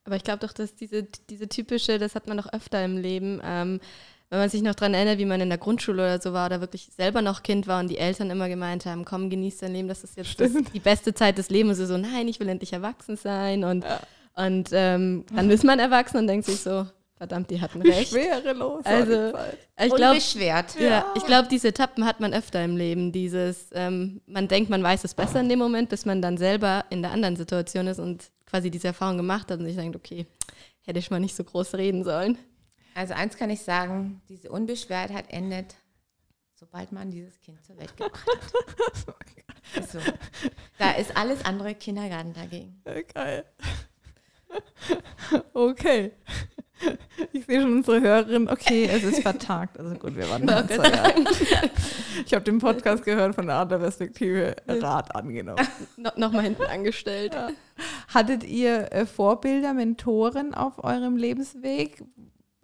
[0.04, 3.40] Aber ich glaube doch, dass diese, diese typische, das hat man doch öfter im Leben,
[3.44, 3.80] ähm,
[4.30, 6.62] wenn man sich noch daran erinnert, wie man in der Grundschule oder so war oder
[6.62, 9.90] wirklich selber noch Kind war und die Eltern immer gemeint haben, komm, genieß dein Leben,
[9.90, 11.80] das ist jetzt das, die beste Zeit des Lebens.
[11.82, 13.66] Und so, nein, ich will endlich erwachsen sein.
[13.66, 13.86] Und,
[14.36, 16.88] und ähm, dann ist man erwachsen und denkt sich so,
[17.22, 18.10] verdammt, die hatten recht.
[18.10, 18.84] Schwerelos.
[18.84, 19.58] Also, Zeit.
[19.80, 20.80] ich glaube, Unbeschwert.
[20.80, 23.12] ja, ich glaube, diese Etappen hat man öfter im Leben.
[23.12, 26.84] Dieses, ähm, man denkt, man weiß es besser in dem Moment, bis man dann selber
[26.90, 30.26] in der anderen Situation ist und quasi diese Erfahrung gemacht hat und sich denkt, okay,
[30.82, 32.40] hätte ich mal nicht so groß reden sollen.
[32.96, 35.76] Also eins kann ich sagen, diese Unbeschwertheit endet,
[36.56, 39.06] sobald man dieses Kind zur Welt gebracht hat.
[39.84, 40.00] Ist so.
[40.80, 42.82] Da ist alles andere Kindergarten dagegen.
[42.84, 43.46] Ja, Geil.
[45.54, 46.12] Okay.
[47.32, 48.50] Ich sehe schon unsere Hörerin.
[48.50, 49.80] Okay, es ist vertagt.
[49.80, 50.62] Also gut, wir waren da.
[50.66, 51.14] Ja.
[52.26, 55.66] Ich habe den Podcast gehört von der anderen Perspektive Rat angenommen.
[55.96, 57.36] No, Nochmal hinten angestellt.
[58.08, 62.04] Hattet ihr äh, Vorbilder, Mentoren auf eurem Lebensweg,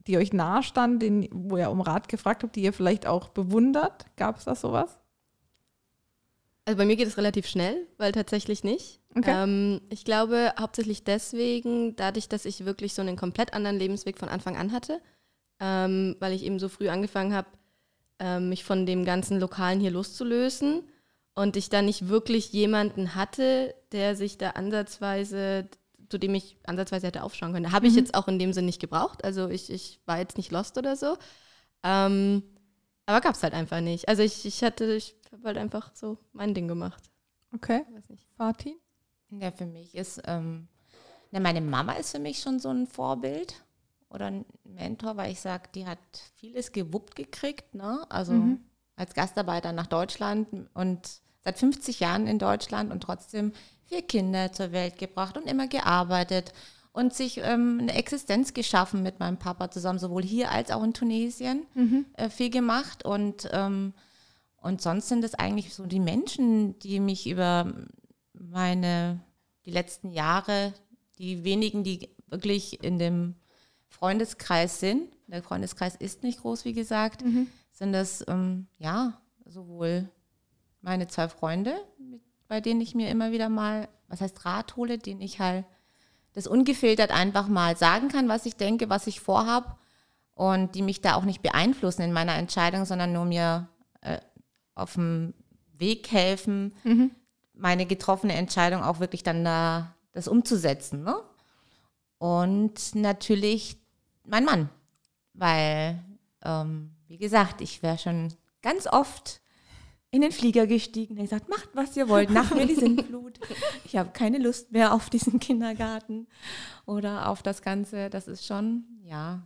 [0.05, 4.05] die euch nahestanden, den, wo ihr um Rat gefragt habt, die ihr vielleicht auch bewundert?
[4.15, 4.97] Gab es da sowas?
[6.65, 8.99] Also bei mir geht es relativ schnell, weil tatsächlich nicht.
[9.17, 9.31] Okay.
[9.33, 14.29] Ähm, ich glaube hauptsächlich deswegen, dadurch, dass ich wirklich so einen komplett anderen Lebensweg von
[14.29, 15.01] Anfang an hatte,
[15.59, 17.47] ähm, weil ich eben so früh angefangen habe,
[18.19, 20.83] ähm, mich von dem ganzen Lokalen hier loszulösen
[21.33, 25.67] und ich da nicht wirklich jemanden hatte, der sich da ansatzweise,
[26.09, 27.71] zu dem ich ansatzweise hätte aufschauen können.
[27.71, 29.23] Habe ich jetzt auch in dem Sinn nicht gebraucht.
[29.23, 31.17] Also ich, ich war jetzt nicht lost oder so.
[31.83, 32.43] Ähm,
[33.05, 34.07] aber gab es halt einfach nicht.
[34.09, 37.03] Also ich, ich hatte, ich habe halt einfach so mein Ding gemacht.
[37.53, 37.83] Okay.
[37.93, 38.27] Weiß nicht.
[38.35, 38.75] Fatin?
[39.29, 40.67] Ja, für mich ist, ähm,
[41.31, 43.63] ne, meine Mama ist für mich schon so ein Vorbild
[44.09, 45.99] oder ein Mentor, weil ich sage, die hat
[46.35, 48.05] vieles gewuppt gekriegt, ne?
[48.09, 48.33] Also
[48.95, 53.51] als Gastarbeiter nach Deutschland und seit 50 Jahren in Deutschland und trotzdem
[53.85, 56.53] vier Kinder zur Welt gebracht und immer gearbeitet
[56.93, 60.93] und sich ähm, eine Existenz geschaffen mit meinem Papa zusammen, sowohl hier als auch in
[60.93, 61.65] Tunesien,
[62.13, 63.93] äh, viel gemacht und ähm,
[64.59, 67.71] und sonst sind es eigentlich so die Menschen, die mich über
[68.39, 69.19] meine,
[69.65, 70.73] die letzten Jahre,
[71.17, 73.35] die wenigen, die wirklich in dem
[73.89, 77.23] Freundeskreis sind, der Freundeskreis ist nicht groß, wie gesagt,
[77.71, 80.09] sind das, ähm, ja, sowohl
[80.81, 84.97] meine zwei Freunde, mit, bei denen ich mir immer wieder mal, was heißt Rat hole,
[84.97, 85.65] denen ich halt
[86.33, 89.79] das ungefiltert einfach mal sagen kann, was ich denke, was ich vorhab
[90.33, 93.67] und die mich da auch nicht beeinflussen in meiner Entscheidung, sondern nur mir
[94.01, 94.19] äh,
[94.75, 95.33] auf dem
[95.73, 96.73] Weg helfen,
[97.57, 101.03] meine getroffene Entscheidung auch wirklich dann da das umzusetzen.
[101.03, 101.15] Ne?
[102.17, 103.77] Und natürlich
[104.25, 104.69] mein Mann,
[105.33, 106.03] weil
[106.43, 109.41] ähm, wie gesagt, ich wäre schon ganz oft
[110.09, 113.39] in den Flieger gestiegen und gesagt, macht, was ihr wollt, nach mir die Sintflut.
[113.83, 116.27] Ich habe keine Lust mehr auf diesen Kindergarten
[116.85, 118.09] oder auf das Ganze.
[118.09, 119.45] Das ist schon, ja,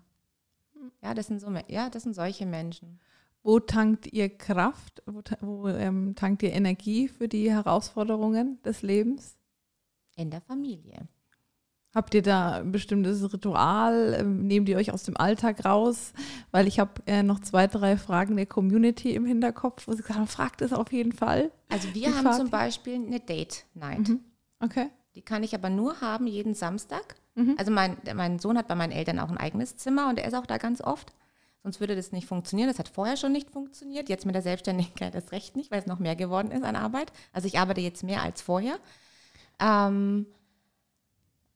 [1.02, 3.00] ja, das sind so, ja, das sind solche Menschen.
[3.44, 5.02] Wo tankt ihr Kraft?
[5.06, 9.38] Wo, wo ähm, tankt ihr Energie für die Herausforderungen des Lebens?
[10.16, 11.08] In der Familie.
[11.94, 14.16] Habt ihr da ein bestimmtes Ritual?
[14.20, 16.14] Ähm, nehmt ihr euch aus dem Alltag raus?
[16.52, 20.20] Weil ich habe äh, noch zwei, drei Fragen der Community im Hinterkopf, wo sie gesagt
[20.20, 21.52] haben, fragt es auf jeden Fall.
[21.70, 22.38] Also wir Die haben Fahrt.
[22.38, 24.08] zum Beispiel eine Date Night.
[24.08, 24.22] Mhm.
[24.62, 24.88] Okay.
[25.16, 27.16] Die kann ich aber nur haben jeden Samstag.
[27.36, 27.56] Mhm.
[27.58, 30.34] Also mein, mein Sohn hat bei meinen Eltern auch ein eigenes Zimmer und er ist
[30.36, 31.12] auch da ganz oft.
[31.63, 32.69] Sonst würde das nicht funktionieren.
[32.69, 34.10] Das hat vorher schon nicht funktioniert.
[34.10, 37.12] Jetzt mit der Selbstständigkeit das recht nicht, weil es noch mehr geworden ist an Arbeit.
[37.34, 38.80] Also ich arbeite jetzt mehr als vorher.
[39.60, 40.26] Ähm,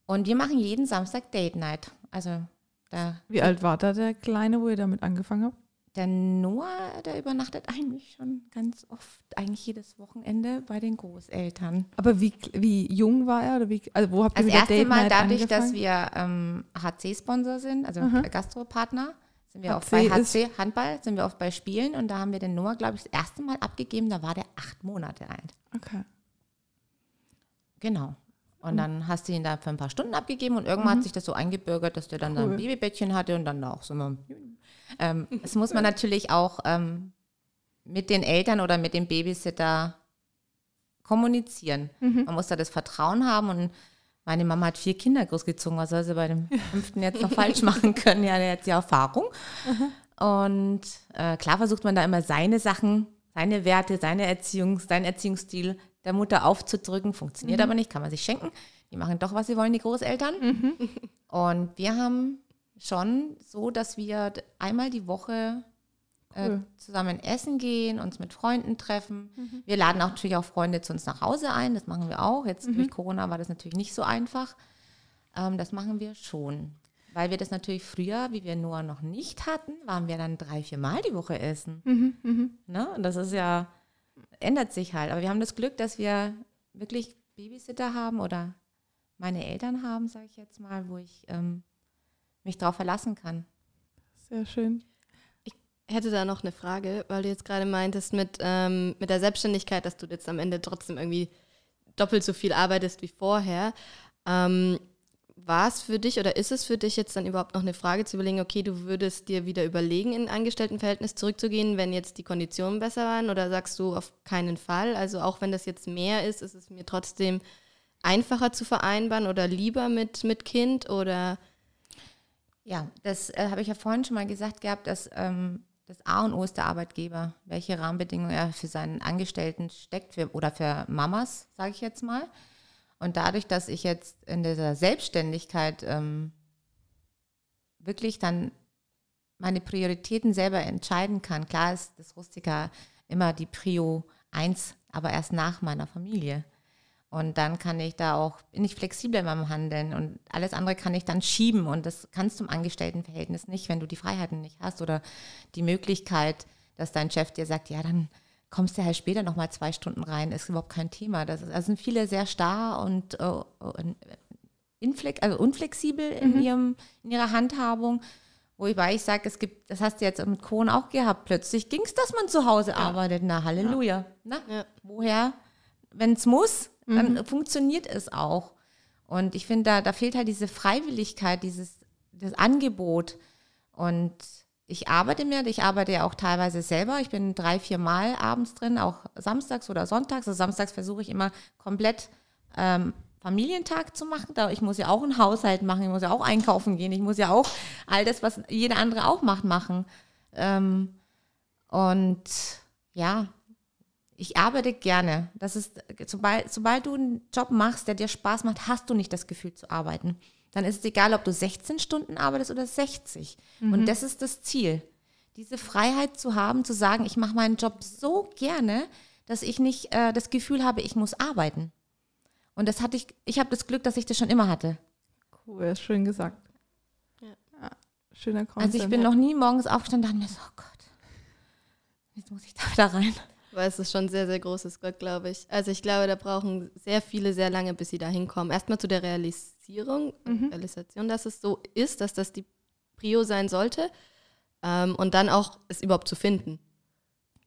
[0.06, 1.90] und wir machen jeden Samstag Date Night.
[2.12, 2.42] Also
[2.90, 3.20] da.
[3.28, 5.56] Wie alt war da der Kleine, wo ihr damit angefangen habt?
[5.96, 11.86] Der Noah, der übernachtet eigentlich schon ganz oft, eigentlich jedes Wochenende bei den Großeltern.
[11.96, 13.56] Aber wie, wie jung war er?
[13.56, 15.48] Oder wie, also wo habt ihr das erste Date Mal dadurch, angefangen?
[15.48, 18.22] dass wir ähm, HC-Sponsor sind, also mhm.
[18.30, 19.14] Gastropartner,
[19.56, 22.32] sind wir HC oft bei HC Handball, sind wir oft bei Spielen und da haben
[22.32, 25.54] wir den Noah, glaube ich, das erste Mal abgegeben, da war der acht Monate alt.
[25.74, 26.04] Okay.
[27.80, 28.14] Genau.
[28.58, 28.76] Und mhm.
[28.78, 30.98] dann hast du ihn da für ein paar Stunden abgegeben und irgendwann mhm.
[30.98, 32.52] hat sich das so eingebürgert, dass der dann cool.
[32.52, 34.16] ein Babybettchen hatte und dann auch so immer.
[35.00, 37.12] Ähm, das muss man natürlich auch ähm,
[37.82, 39.96] mit den Eltern oder mit dem Babysitter
[41.02, 41.90] kommunizieren.
[41.98, 42.22] Mhm.
[42.26, 43.70] Man muss da das Vertrauen haben und
[44.26, 47.62] meine Mama hat vier Kinder großgezogen, was soll sie bei dem fünften jetzt noch falsch
[47.62, 48.24] machen können?
[48.24, 49.26] Ja, der hat ja Erfahrung.
[50.18, 50.80] Und
[51.14, 56.12] äh, klar versucht man da immer seine Sachen, seine Werte, seine Erziehung, seinen Erziehungsstil der
[56.12, 57.12] Mutter aufzudrücken.
[57.12, 57.64] Funktioniert mhm.
[57.64, 58.50] aber nicht, kann man sich schenken.
[58.90, 60.34] Die machen doch, was sie wollen, die Großeltern.
[60.40, 60.88] Mhm.
[61.28, 62.38] Und wir haben
[62.78, 65.62] schon so, dass wir einmal die Woche
[66.36, 66.66] äh, cool.
[66.76, 69.30] zusammen essen gehen, uns mit Freunden treffen.
[69.36, 69.62] Mhm.
[69.64, 72.46] Wir laden auch natürlich auch Freunde zu uns nach Hause ein, das machen wir auch.
[72.46, 72.76] Jetzt mhm.
[72.76, 74.54] durch Corona war das natürlich nicht so einfach.
[75.34, 76.72] Ähm, das machen wir schon.
[77.14, 80.62] Weil wir das natürlich früher, wie wir nur noch nicht hatten, waren wir dann drei,
[80.62, 81.80] vier Mal die Woche essen.
[81.84, 82.48] Mhm, mh.
[82.66, 82.90] ne?
[82.90, 83.68] Und das ist ja,
[84.38, 85.10] ändert sich halt.
[85.10, 86.34] Aber wir haben das Glück, dass wir
[86.74, 88.54] wirklich Babysitter haben oder
[89.16, 91.62] meine Eltern haben, sage ich jetzt mal, wo ich ähm,
[92.44, 93.46] mich darauf verlassen kann.
[94.28, 94.84] Sehr schön
[95.88, 99.84] hätte da noch eine Frage, weil du jetzt gerade meintest mit, ähm, mit der Selbstständigkeit,
[99.84, 101.28] dass du jetzt am Ende trotzdem irgendwie
[101.96, 103.72] doppelt so viel arbeitest wie vorher.
[104.26, 104.78] Ähm,
[105.36, 108.04] war es für dich oder ist es für dich jetzt dann überhaupt noch eine Frage
[108.04, 112.24] zu überlegen, okay, du würdest dir wieder überlegen, in ein Angestelltenverhältnis zurückzugehen, wenn jetzt die
[112.24, 114.96] Konditionen besser waren oder sagst du auf keinen Fall?
[114.96, 117.40] Also auch wenn das jetzt mehr ist, ist es mir trotzdem
[118.02, 121.38] einfacher zu vereinbaren oder lieber mit, mit Kind oder?
[122.64, 126.24] Ja, das äh, habe ich ja vorhin schon mal gesagt gehabt, dass ähm, das A
[126.24, 130.84] und O ist der Arbeitgeber, welche Rahmenbedingungen er für seinen Angestellten steckt für, oder für
[130.88, 132.28] Mamas, sage ich jetzt mal.
[132.98, 136.32] Und dadurch, dass ich jetzt in dieser Selbstständigkeit ähm,
[137.78, 138.50] wirklich dann
[139.38, 142.70] meine Prioritäten selber entscheiden kann, klar ist das Rustika
[143.06, 146.44] immer die Prio 1, aber erst nach meiner Familie.
[147.08, 150.74] Und dann kann ich da auch, bin ich flexibler in meinem Handeln und alles andere
[150.74, 151.66] kann ich dann schieben.
[151.66, 155.00] Und das kannst du im Angestelltenverhältnis nicht, wenn du die Freiheiten nicht hast oder
[155.54, 158.08] die Möglichkeit, dass dein Chef dir sagt, ja, dann
[158.50, 161.24] kommst du halt später nochmal zwei Stunden rein, ist überhaupt kein Thema.
[161.24, 163.44] Das, ist, also sind viele sehr starr und, uh,
[164.80, 166.42] inflex, also unflexibel in, mhm.
[166.42, 168.02] ihrem, in ihrer Handhabung.
[168.58, 171.82] Wobei ich sage, es gibt, das hast du jetzt mit Kohn auch gehabt, plötzlich ging
[171.84, 172.78] es, dass man zu Hause ja.
[172.78, 173.22] arbeitet.
[173.22, 173.98] Na, Halleluja.
[173.98, 174.06] Ja.
[174.24, 174.64] Na, ja.
[174.82, 175.34] woher?
[175.92, 177.24] Wenn es muss, dann mhm.
[177.24, 178.52] funktioniert es auch.
[179.06, 181.78] Und ich finde, da, da fehlt halt diese Freiwilligkeit, dieses
[182.12, 183.16] das Angebot.
[183.72, 184.14] Und
[184.66, 187.00] ich arbeite mir, ich arbeite ja auch teilweise selber.
[187.00, 190.26] Ich bin drei, vier Mal abends drin, auch samstags oder sonntags.
[190.26, 192.08] Also samstags versuche ich immer komplett
[192.56, 194.34] ähm, Familientag zu machen.
[194.34, 197.00] Da ich muss ja auch einen Haushalt machen, ich muss ja auch einkaufen gehen, ich
[197.00, 197.48] muss ja auch
[197.86, 199.84] all das, was jeder andere auch macht, machen.
[200.32, 201.00] Ähm,
[201.68, 202.24] und
[202.92, 203.28] ja,
[204.16, 205.30] ich arbeite gerne.
[205.34, 209.12] Das ist, sobald, sobald du einen Job machst, der dir Spaß macht, hast du nicht
[209.12, 210.16] das Gefühl zu arbeiten.
[210.52, 213.36] Dann ist es egal, ob du 16 Stunden arbeitest oder 60.
[213.60, 213.72] Mhm.
[213.72, 214.82] Und das ist das Ziel.
[215.36, 218.86] Diese Freiheit zu haben, zu sagen, ich mache meinen Job so gerne,
[219.26, 221.72] dass ich nicht äh, das Gefühl habe, ich muss arbeiten.
[222.54, 224.78] Und das hatte ich, ich habe das Glück, dass ich das schon immer hatte.
[225.46, 226.40] Cool, schön gesagt.
[227.20, 227.28] Ja.
[227.60, 227.70] ja
[228.14, 228.74] schöner Content.
[228.74, 230.86] Also ich bin noch nie morgens aufgestanden und dachte mir so, oh Gott,
[232.14, 233.14] jetzt muss ich da wieder rein.
[233.56, 235.46] Weil es ist schon sehr, sehr großes Glück, glaube ich.
[235.48, 238.52] Also ich glaube, da brauchen sehr viele sehr lange, bis sie da hinkommen.
[238.52, 240.48] Erstmal zu der Realisierung, mhm.
[240.50, 242.44] Realisation, dass es so ist, dass das die
[242.96, 243.90] Prio sein sollte.
[244.62, 246.58] ähm, und dann auch es überhaupt zu finden.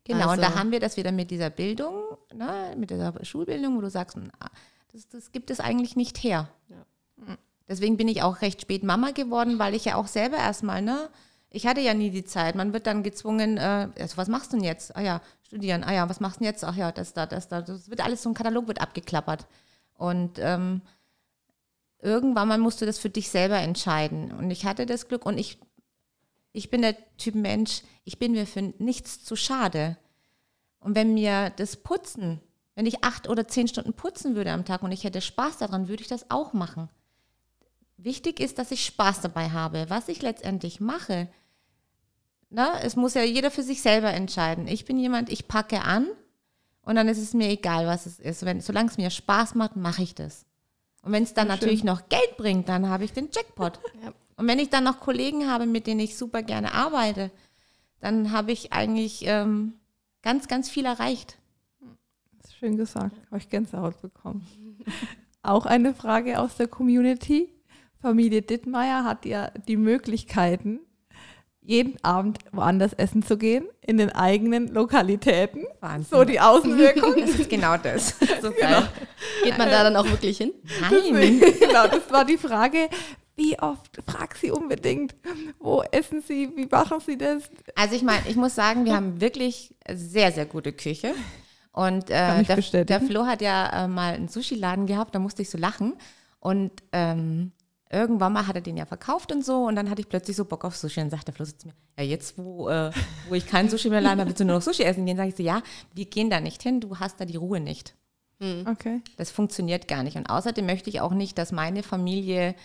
[0.03, 3.75] Genau, und da Also- haben wir das wieder mit dieser Bildung, ne, mit dieser Schulbildung,
[3.77, 4.49] wo du sagst, ah,
[4.93, 6.49] das, das gibt es eigentlich nicht her.
[6.69, 7.35] Ja.
[7.67, 11.09] Deswegen bin ich auch recht spät Mama geworden, weil ich ja auch selber erstmal, ne,
[11.51, 12.55] ich hatte ja nie die Zeit.
[12.55, 14.95] Man wird dann gezwungen, äh, also was machst du denn jetzt?
[14.95, 15.83] Ah ja, studieren.
[15.83, 16.63] Ah ja, was machst du denn jetzt?
[16.63, 17.61] Ach ja, das da, das da.
[17.61, 19.47] Das wird alles, so ein Katalog wird abgeklappert.
[19.95, 20.81] Und ähm,
[22.01, 24.31] irgendwann mal musst du das für dich selber entscheiden.
[24.31, 25.59] Und ich hatte das Glück und ich,
[26.53, 29.97] ich bin der Typ Mensch, ich bin mir für nichts zu schade.
[30.79, 32.39] Und wenn mir das Putzen,
[32.75, 35.89] wenn ich acht oder zehn Stunden putzen würde am Tag und ich hätte Spaß daran,
[35.89, 36.89] würde ich das auch machen.
[38.01, 39.85] Wichtig ist, dass ich Spaß dabei habe.
[39.89, 41.27] Was ich letztendlich mache,
[42.49, 44.67] na, es muss ja jeder für sich selber entscheiden.
[44.67, 46.07] Ich bin jemand, ich packe an
[46.81, 48.45] und dann ist es mir egal, was es ist.
[48.45, 50.45] Wenn, solange es mir Spaß macht, mache ich das.
[51.03, 51.55] Und wenn es dann schön.
[51.55, 53.79] natürlich noch Geld bringt, dann habe ich den Jackpot.
[54.03, 54.13] Ja.
[54.37, 57.29] Und wenn ich dann noch Kollegen habe, mit denen ich super gerne arbeite,
[57.99, 59.73] dann habe ich eigentlich ähm,
[60.21, 61.37] ganz, ganz viel erreicht.
[62.57, 63.17] Schön gesagt.
[63.27, 64.47] Habe ich Gänsehaut bekommen.
[65.41, 67.49] Auch eine Frage aus der Community.
[68.01, 70.79] Familie Dittmeier hat ja die Möglichkeiten,
[71.61, 75.65] jeden Abend woanders essen zu gehen, in den eigenen Lokalitäten.
[75.81, 76.17] Wahnsinn.
[76.17, 77.15] So die Außenwirkung.
[77.19, 78.15] Das ist genau das.
[78.41, 78.87] So geil.
[79.43, 80.53] Geht man da dann auch wirklich hin?
[80.81, 81.39] Nein.
[81.59, 82.89] genau, das war die Frage.
[83.35, 84.01] Wie oft?
[84.07, 85.15] Frag sie unbedingt.
[85.59, 86.49] Wo essen sie?
[86.55, 87.43] Wie machen sie das?
[87.75, 91.13] Also ich meine, ich muss sagen, wir haben wirklich sehr, sehr gute Küche.
[91.71, 95.49] Und äh, der, der Flo hat ja äh, mal einen Sushi-Laden gehabt, da musste ich
[95.49, 95.93] so lachen.
[96.39, 97.51] Und ähm,
[97.91, 99.65] irgendwann mal hat er den ja verkauft und so.
[99.65, 100.99] Und dann hatte ich plötzlich so Bock auf Sushi.
[100.99, 102.91] Und dann sagt der Flo so zu mir, ja jetzt, wo, äh,
[103.27, 105.17] wo ich keinen Sushi mehr habe, willst du nur noch Sushi essen gehen?
[105.17, 105.61] Sag ich so, ja,
[105.93, 107.95] wir gehen da nicht hin, du hast da die Ruhe nicht.
[108.67, 109.01] Okay.
[109.17, 110.17] Das funktioniert gar nicht.
[110.17, 112.55] Und außerdem möchte ich auch nicht, dass meine Familie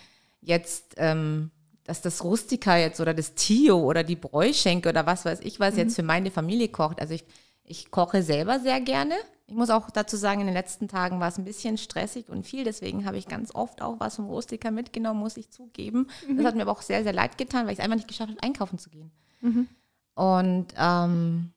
[0.40, 1.50] jetzt, ähm,
[1.84, 5.76] dass das Rustika jetzt oder das Tio oder die Bräuschenke oder was weiß ich was
[5.76, 7.00] jetzt für meine Familie kocht.
[7.00, 7.24] Also ich,
[7.64, 9.14] ich koche selber sehr gerne.
[9.46, 12.46] Ich muss auch dazu sagen, in den letzten Tagen war es ein bisschen stressig und
[12.46, 12.64] viel.
[12.64, 16.08] Deswegen habe ich ganz oft auch was vom Rustika mitgenommen, muss ich zugeben.
[16.36, 18.30] Das hat mir aber auch sehr, sehr leid getan, weil ich es einfach nicht geschafft
[18.30, 19.10] habe, einkaufen zu gehen.
[20.14, 21.52] Und ähm,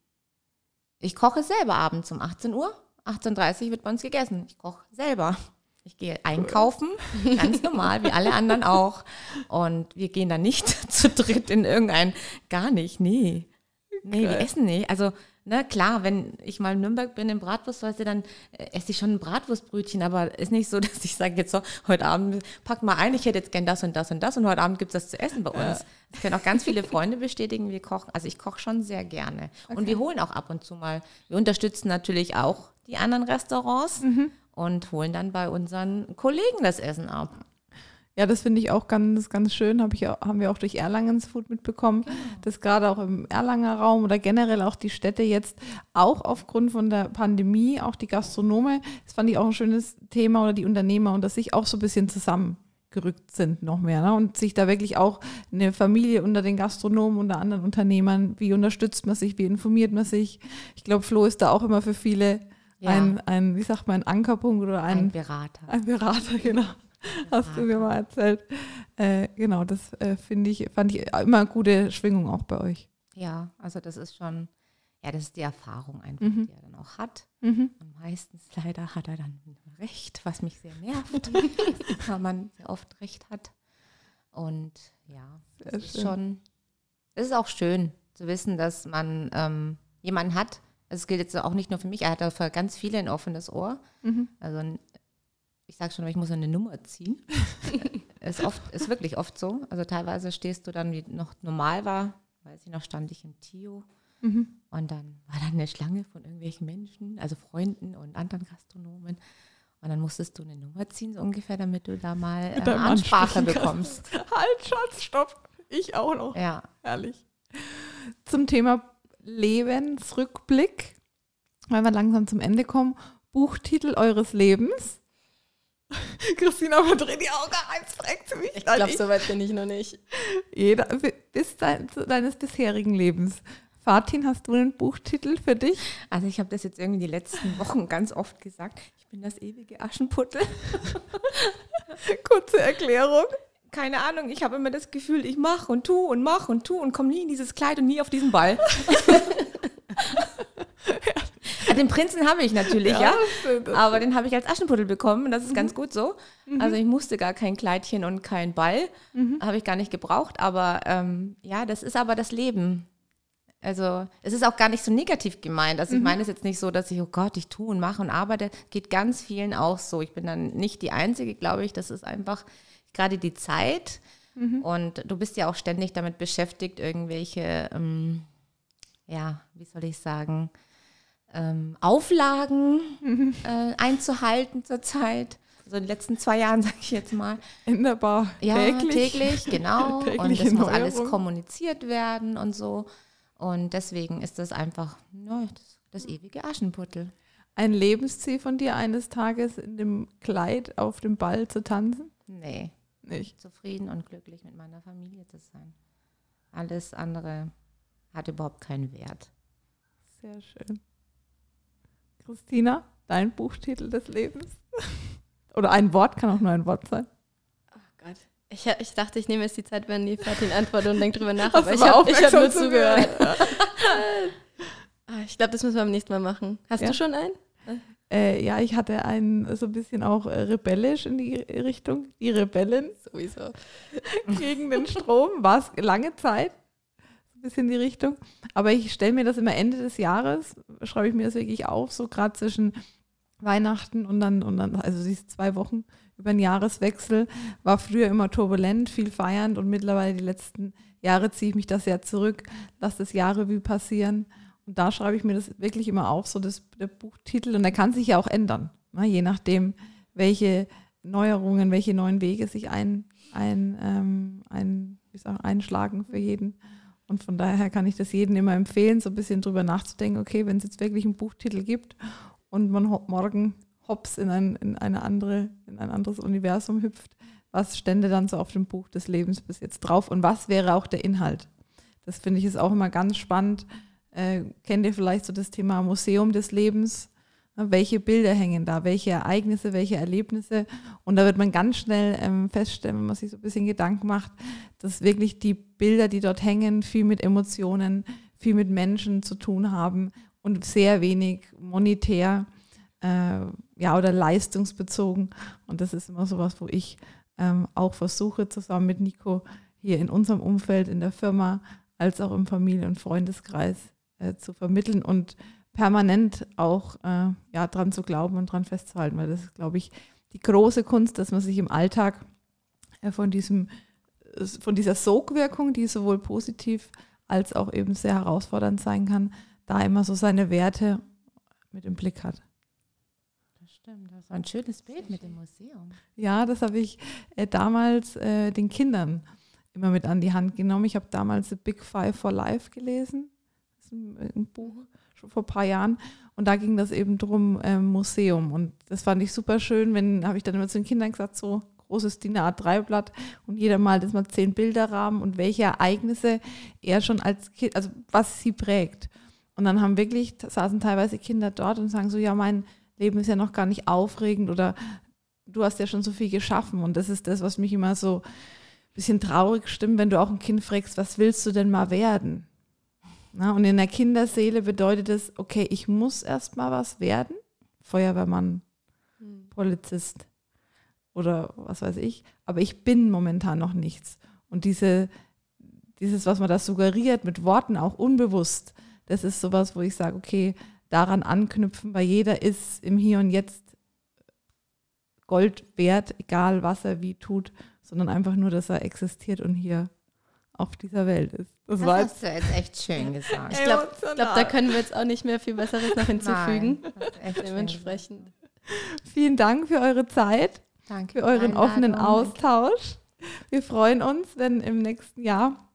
[1.00, 2.74] ich koche selber abends um 18 Uhr.
[3.06, 4.44] 18.30 Uhr wird bei uns gegessen.
[4.48, 5.38] Ich koche selber.
[5.84, 6.90] Ich gehe einkaufen,
[7.38, 9.06] ganz normal, wie alle anderen auch.
[9.48, 12.14] Und wir gehen dann nicht zu dritt in irgendein,
[12.50, 13.46] gar nicht, nee.
[14.04, 14.42] Nee, wir Geil.
[14.42, 14.90] essen nicht.
[14.90, 15.14] Also,
[15.48, 19.14] ne, klar, wenn ich mal in Nürnberg bin im Bratwurst, dann äh, esse ich schon
[19.14, 22.96] ein Bratwurstbrötchen, aber ist nicht so, dass ich sage jetzt so, heute Abend pack mal
[22.96, 25.04] ein, ich hätte jetzt gern das und das und das und heute Abend gibt es
[25.04, 25.86] das zu essen bei uns.
[26.12, 28.10] Das können auch ganz viele Freunde bestätigen, wir kochen.
[28.14, 29.50] Also ich koche schon sehr gerne.
[29.68, 31.02] Und wir holen auch ab und zu mal.
[31.28, 34.02] Wir unterstützen natürlich auch die anderen Restaurants
[34.56, 37.46] und holen dann bei unseren Kollegen das Essen ab.
[38.18, 39.82] Ja, das finde ich auch ganz, ganz schön.
[39.82, 42.04] Hab ich haben wir auch durch Erlangens Food mitbekommen,
[42.42, 45.56] dass gerade auch im Erlanger Raum oder generell auch die Städte jetzt
[45.94, 50.42] auch aufgrund von der Pandemie, auch die Gastronome, das fand ich auch ein schönes Thema
[50.44, 54.14] oder die Unternehmer und dass sich auch so ein bisschen zusammengerückt sind noch mehr ne?
[54.16, 55.20] und sich da wirklich auch
[55.52, 60.06] eine Familie unter den Gastronomen, unter anderen Unternehmern, wie unterstützt man sich, wie informiert man
[60.06, 60.40] sich.
[60.76, 62.40] Ich glaube, Flo ist da auch immer für viele
[62.80, 62.90] Ja.
[62.90, 65.62] ein, ein, wie sagt man, ein Ankerpunkt oder Ein ein, Berater.
[65.68, 66.64] ein Berater, genau.
[67.32, 68.42] Hast du mir mal erzählt.
[68.96, 72.90] Äh, genau, das äh, finde ich, fand ich immer eine gute Schwingung auch bei euch.
[73.14, 74.48] Ja, also das ist schon,
[75.04, 76.48] ja, das ist die Erfahrung einfach, Mhm.
[76.48, 77.28] die er dann auch hat.
[77.42, 77.72] Mhm.
[77.80, 79.40] Und meistens leider hat er dann
[79.80, 81.32] recht, was mich sehr nervt,
[82.08, 83.52] weil man sehr oft recht hat.
[84.32, 84.74] Und
[85.08, 86.42] ja, das Sehr ist schon,
[87.16, 90.62] es ist auch schön zu wissen, dass man ähm, jemanden hat.
[90.90, 92.98] Also es gilt jetzt auch nicht nur für mich, er hat auch für ganz viele
[93.00, 93.80] ein offenes Ohr.
[94.04, 94.30] Mhm.
[94.40, 94.80] Also ein-
[95.68, 97.24] ich sage schon, ich muss eine Nummer ziehen.
[98.22, 99.62] ist, oft, ist wirklich oft so.
[99.70, 103.40] Also teilweise stehst du dann, wie noch normal war, weiß ich noch, stand ich im
[103.40, 103.84] Tio
[104.22, 104.48] Mhm.
[104.72, 109.18] und dann war da eine Schlange von irgendwelchen Menschen, also Freunden und anderen Gastronomen.
[109.80, 113.44] Und dann musstest du eine Nummer ziehen, so ungefähr, damit du da mal äh, Ansprache
[113.44, 114.12] bekommst.
[114.14, 115.48] Halt, Schatz, stopp.
[115.70, 116.36] Ich auch noch.
[116.36, 116.64] Ja.
[116.82, 117.28] Herrlich.
[118.26, 118.82] Zum Thema
[119.22, 120.96] Lebensrückblick,
[121.70, 122.96] weil wir langsam zum Ende kommen.
[123.34, 125.00] Buchtitel eures Lebens.
[126.38, 128.52] Christina verdreht die Augen, eins fragt sie mich.
[128.56, 130.00] Ich glaube, so weit bin ich noch nicht.
[130.54, 130.86] Jeder,
[131.32, 133.36] bis dein, zu deines bisherigen Lebens.
[133.84, 135.80] Fatin, hast du einen Buchtitel für dich?
[136.10, 138.80] Also ich habe das jetzt irgendwie die letzten Wochen ganz oft gesagt.
[138.98, 140.42] Ich bin das ewige Aschenputtel.
[142.30, 143.24] Kurze Erklärung.
[143.72, 146.78] Keine Ahnung, ich habe immer das Gefühl, ich mache und tu und mache und tu
[146.78, 148.58] und komme nie in dieses Kleid und nie auf diesen Ball.
[151.78, 153.14] den Prinzen habe ich natürlich, ja.
[153.64, 155.32] das Aber den habe ich als Aschenputtel bekommen.
[155.32, 156.16] Das ist ganz gut so.
[156.46, 156.62] Mhm.
[156.62, 158.80] Also ich musste gar kein Kleidchen und kein Ball.
[159.42, 160.40] Habe ich gar nicht gebraucht.
[160.40, 162.88] Aber ähm, ja, das ist aber das Leben.
[163.62, 165.76] Also es ist auch gar nicht so negativ gemeint.
[165.76, 165.80] Mhm.
[165.80, 168.02] Also ich meine es jetzt nicht so, dass ich, oh Gott, ich tue und mache
[168.02, 168.50] und arbeite.
[168.70, 170.02] Geht ganz vielen auch so.
[170.02, 171.74] Ich bin dann nicht die Einzige, glaube ich.
[171.74, 172.46] Das ist einfach
[172.94, 174.00] gerade die Zeit.
[174.36, 174.62] Mhm.
[174.62, 178.22] Und du bist ja auch ständig damit beschäftigt, irgendwelche, ähm,
[179.08, 180.50] ja, wie soll ich sagen,
[181.34, 183.34] ähm, Auflagen Mhm.
[183.44, 185.40] äh, einzuhalten zurzeit.
[185.66, 187.38] So in den letzten zwei Jahren, sage ich jetzt mal.
[187.66, 188.32] in der Bar.
[188.42, 189.12] Ja, täglich.
[189.12, 190.00] täglich, genau.
[190.00, 192.86] und Tägliche das muss alles kommuniziert werden und so.
[193.38, 197.12] Und deswegen ist das einfach ja, das, das ewige Aschenputtel.
[197.56, 202.12] Ein Lebensziel von dir, eines Tages in dem Kleid auf dem Ball zu tanzen?
[202.28, 203.40] Nee, Nicht.
[203.40, 205.74] zufrieden und glücklich mit meiner Familie zu sein.
[206.52, 207.52] Alles andere
[208.14, 209.32] hat überhaupt keinen Wert.
[210.22, 210.80] Sehr schön.
[212.28, 214.46] Christina, dein Buchtitel des Lebens?
[215.56, 217.08] Oder ein Wort, kann auch nur ein Wort sein.
[217.74, 218.18] Oh Gott.
[218.50, 221.34] Ich, ich dachte, ich nehme jetzt die Zeit, wenn die Fatin antwortet und denke drüber
[221.34, 221.54] nach.
[221.54, 223.10] Aber ich habe hab nur zugehört.
[223.10, 223.10] zugehört.
[225.10, 226.60] Ah, ich glaube, das müssen wir beim nächsten Mal machen.
[226.70, 226.88] Hast Ja.
[226.90, 227.32] du schon einen?
[228.12, 232.08] Äh, ja, ich hatte einen so ein bisschen auch äh, rebellisch in die Richtung.
[232.20, 233.52] Die Rebellen Sowieso.
[234.38, 235.30] gegen den Strom.
[235.40, 236.52] War es lange Zeit.
[237.38, 238.16] Ein bisschen die Richtung.
[238.56, 241.92] Aber ich stelle mir das immer Ende des Jahres, schreibe ich mir das wirklich auf,
[241.92, 242.74] so gerade zwischen
[243.40, 245.84] Weihnachten und dann, und dann, also diese zwei Wochen
[246.18, 247.28] über den Jahreswechsel,
[247.62, 251.86] war früher immer turbulent, viel feiernd und mittlerweile die letzten Jahre ziehe ich mich das
[251.86, 252.42] ja zurück,
[252.80, 254.26] lasse das Jahrrevue passieren.
[254.66, 257.56] Und da schreibe ich mir das wirklich immer auf, so das, der Buchtitel.
[257.56, 259.76] Und der kann sich ja auch ändern, ne, je nachdem,
[260.16, 260.68] welche
[261.04, 266.58] Neuerungen, welche neuen Wege sich ein, ein, ähm, ein, wie sag, einschlagen für jeden.
[267.08, 270.46] Und von daher kann ich das jedem immer empfehlen, so ein bisschen drüber nachzudenken, okay,
[270.46, 271.96] wenn es jetzt wirklich einen Buchtitel gibt
[272.50, 273.54] und man ho morgen
[273.88, 277.16] hops in ein, in eine andere, in ein anderes Universum hüpft,
[277.52, 280.74] was stände dann so auf dem Buch des Lebens bis jetzt drauf und was wäre
[280.74, 281.48] auch der Inhalt?
[282.04, 283.66] Das finde ich ist auch immer ganz spannend.
[284.12, 287.10] Äh, kennt ihr vielleicht so das Thema Museum des Lebens?
[287.60, 288.84] Welche Bilder hängen da?
[288.84, 290.68] Welche Ereignisse, welche Erlebnisse?
[291.04, 294.06] Und da wird man ganz schnell ähm, feststellen, wenn man sich so ein bisschen Gedanken
[294.06, 294.32] macht,
[294.78, 298.06] dass wirklich die Bilder, die dort hängen, viel mit Emotionen,
[298.38, 300.12] viel mit Menschen zu tun haben
[300.44, 302.46] und sehr wenig monetär
[303.02, 303.40] äh,
[303.76, 305.32] ja, oder leistungsbezogen.
[305.66, 306.98] Und das ist immer sowas, wo ich
[307.40, 309.44] ähm, auch versuche, zusammen mit Nico
[309.82, 311.62] hier in unserem Umfeld, in der Firma,
[311.98, 313.78] als auch im Familien- und Freundeskreis
[314.20, 315.36] äh, zu vermitteln und
[315.78, 319.92] permanent auch äh, ja, dran zu glauben und dran festzuhalten, weil das ist, glaube ich,
[320.34, 322.26] die große Kunst, dass man sich im Alltag
[323.02, 323.70] äh, von diesem
[324.60, 326.92] von dieser Sogwirkung, die sowohl positiv
[327.28, 329.34] als auch eben sehr herausfordernd sein kann,
[329.66, 331.02] da immer so seine Werte
[331.72, 332.44] mit im Blick hat.
[333.60, 335.90] Das stimmt, das war ein schönes Bild mit dem Museum.
[336.16, 337.00] Ja, das habe ich
[337.36, 339.24] äh, damals äh, den Kindern
[339.74, 340.86] immer mit an die Hand genommen.
[340.86, 343.32] Ich habe damals The Big Five for Life gelesen.
[343.90, 344.74] Das ein, Buch
[345.16, 345.98] schon vor ein paar Jahren.
[346.36, 348.52] Und da ging das eben drum ähm, Museum.
[348.52, 349.94] Und das fand ich super schön.
[349.94, 353.12] Wenn, habe ich dann immer zu den Kindern gesagt, so großes DIN A3-Blatt
[353.46, 356.42] und jeder malt jetzt mal zehn Bilderrahmen und welche Ereignisse
[356.82, 359.10] er schon als Kind, also was sie prägt.
[359.56, 362.66] Und dann haben wirklich, saßen teilweise Kinder dort und sagen so, ja, mein
[362.98, 364.76] Leben ist ja noch gar nicht aufregend oder
[365.46, 366.84] du hast ja schon so viel geschaffen.
[366.84, 370.30] Und das ist das, was mich immer so ein bisschen traurig stimmt, wenn du auch
[370.30, 372.46] ein Kind fragst, was willst du denn mal werden?
[373.40, 377.36] Na, und in der Kinderseele bedeutet es, okay, ich muss erst mal was werden.
[377.84, 378.64] Feuerwehrmann,
[379.52, 380.26] Polizist
[381.14, 382.24] oder was weiß ich.
[382.46, 384.18] Aber ich bin momentan noch nichts.
[384.50, 385.08] Und diese,
[386.00, 388.74] dieses, was man da suggeriert mit Worten, auch unbewusst,
[389.06, 390.56] das ist sowas, wo ich sage, okay,
[390.90, 393.78] daran anknüpfen, weil jeder ist im Hier und Jetzt
[395.28, 397.52] Gold wert, egal was er wie tut,
[397.84, 399.92] sondern einfach nur, dass er existiert und hier
[400.58, 401.54] auf dieser Welt ist.
[401.68, 403.54] Das, Das war jetzt hast du jetzt echt schön gesagt.
[403.58, 406.80] Ich glaube, glaub, da können wir jetzt auch nicht mehr viel Besseres noch hinzufügen.
[406.84, 408.32] Nein, Dementsprechend.
[409.14, 410.62] vielen Dank für eure Zeit.
[410.88, 411.96] Danke für euren offenen.
[411.96, 412.96] Austausch.
[413.50, 415.70] Wir freuen uns, wenn im nächsten Jahr,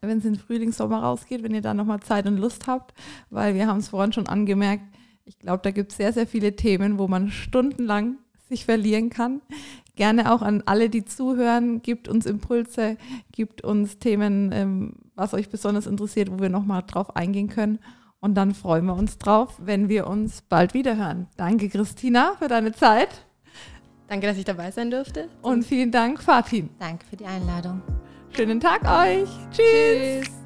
[0.00, 2.94] wenn es in Frühling, Sommer rausgeht, wenn ihr da nochmal Zeit und Lust habt,
[3.30, 4.84] weil wir haben es vorhin schon angemerkt,
[5.24, 9.40] ich glaube, da gibt es sehr, sehr viele Themen, wo man stundenlang sich verlieren kann.
[9.96, 12.98] Gerne auch an alle, die zuhören, gibt uns Impulse,
[13.32, 17.78] gibt uns Themen, ähm, was euch besonders interessiert, wo wir nochmal drauf eingehen können.
[18.20, 21.28] Und dann freuen wir uns drauf, wenn wir uns bald wieder hören.
[21.36, 23.08] Danke, Christina, für deine Zeit.
[24.08, 25.28] Danke, dass ich dabei sein durfte.
[25.42, 26.70] Und vielen Dank, Fatin.
[26.78, 27.82] Danke für die Einladung.
[28.30, 29.28] Schönen Tag euch.
[29.50, 30.26] Tschüss.
[30.26, 30.45] Tschüss.